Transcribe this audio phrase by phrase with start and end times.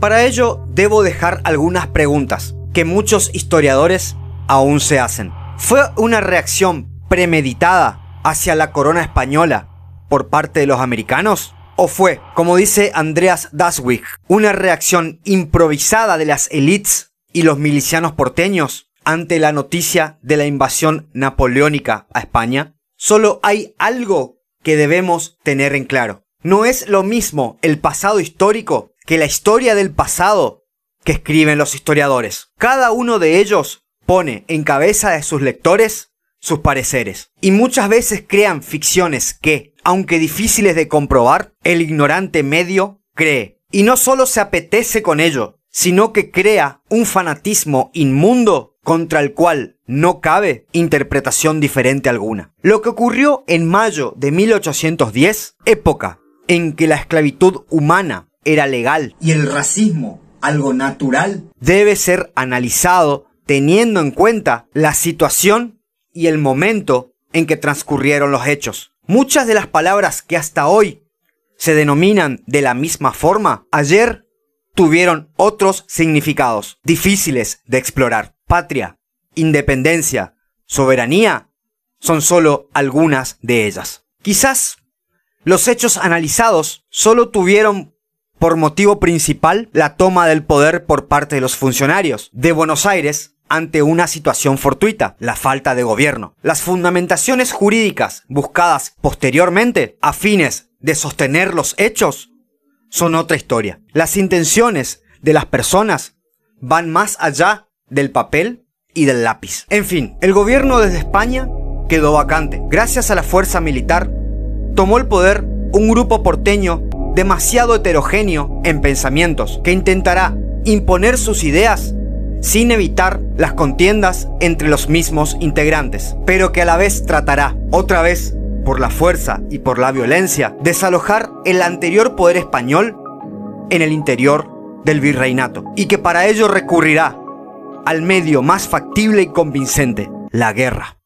[0.00, 5.32] Para ello debo dejar algunas preguntas que muchos historiadores aún se hacen.
[5.56, 9.68] ¿Fue una reacción premeditada hacia la corona española
[10.08, 11.54] por parte de los americanos?
[11.76, 18.12] ¿O fue, como dice Andreas Daswig, una reacción improvisada de las élites y los milicianos
[18.12, 22.76] porteños ante la noticia de la invasión napoleónica a España?
[22.96, 26.21] Solo hay algo que debemos tener en claro.
[26.42, 30.64] No es lo mismo el pasado histórico que la historia del pasado
[31.04, 32.48] que escriben los historiadores.
[32.58, 37.30] Cada uno de ellos pone en cabeza de sus lectores sus pareceres.
[37.40, 43.60] Y muchas veces crean ficciones que, aunque difíciles de comprobar, el ignorante medio cree.
[43.70, 49.34] Y no solo se apetece con ello, sino que crea un fanatismo inmundo contra el
[49.34, 52.52] cual no cabe interpretación diferente alguna.
[52.60, 56.21] Lo que ocurrió en mayo de 1810, época
[56.52, 63.26] en que la esclavitud humana era legal y el racismo algo natural, debe ser analizado
[63.46, 65.80] teniendo en cuenta la situación
[66.12, 68.92] y el momento en que transcurrieron los hechos.
[69.06, 71.02] Muchas de las palabras que hasta hoy
[71.56, 74.26] se denominan de la misma forma, ayer
[74.74, 78.34] tuvieron otros significados difíciles de explorar.
[78.46, 78.98] Patria,
[79.34, 80.34] independencia,
[80.66, 81.48] soberanía,
[81.98, 84.04] son solo algunas de ellas.
[84.20, 84.81] Quizás
[85.44, 87.94] los hechos analizados solo tuvieron
[88.38, 93.36] por motivo principal la toma del poder por parte de los funcionarios de Buenos Aires
[93.48, 96.34] ante una situación fortuita, la falta de gobierno.
[96.42, 102.30] Las fundamentaciones jurídicas buscadas posteriormente a fines de sostener los hechos
[102.88, 103.80] son otra historia.
[103.92, 106.16] Las intenciones de las personas
[106.60, 109.66] van más allá del papel y del lápiz.
[109.68, 111.48] En fin, el gobierno desde España
[111.88, 112.60] quedó vacante.
[112.70, 114.10] Gracias a la fuerza militar,
[114.74, 116.82] tomó el poder un grupo porteño
[117.14, 121.94] demasiado heterogéneo en pensamientos, que intentará imponer sus ideas
[122.40, 128.02] sin evitar las contiendas entre los mismos integrantes, pero que a la vez tratará, otra
[128.02, 132.96] vez, por la fuerza y por la violencia, desalojar el anterior poder español
[133.70, 134.48] en el interior
[134.84, 137.16] del virreinato, y que para ello recurrirá
[137.84, 141.01] al medio más factible y convincente, la guerra.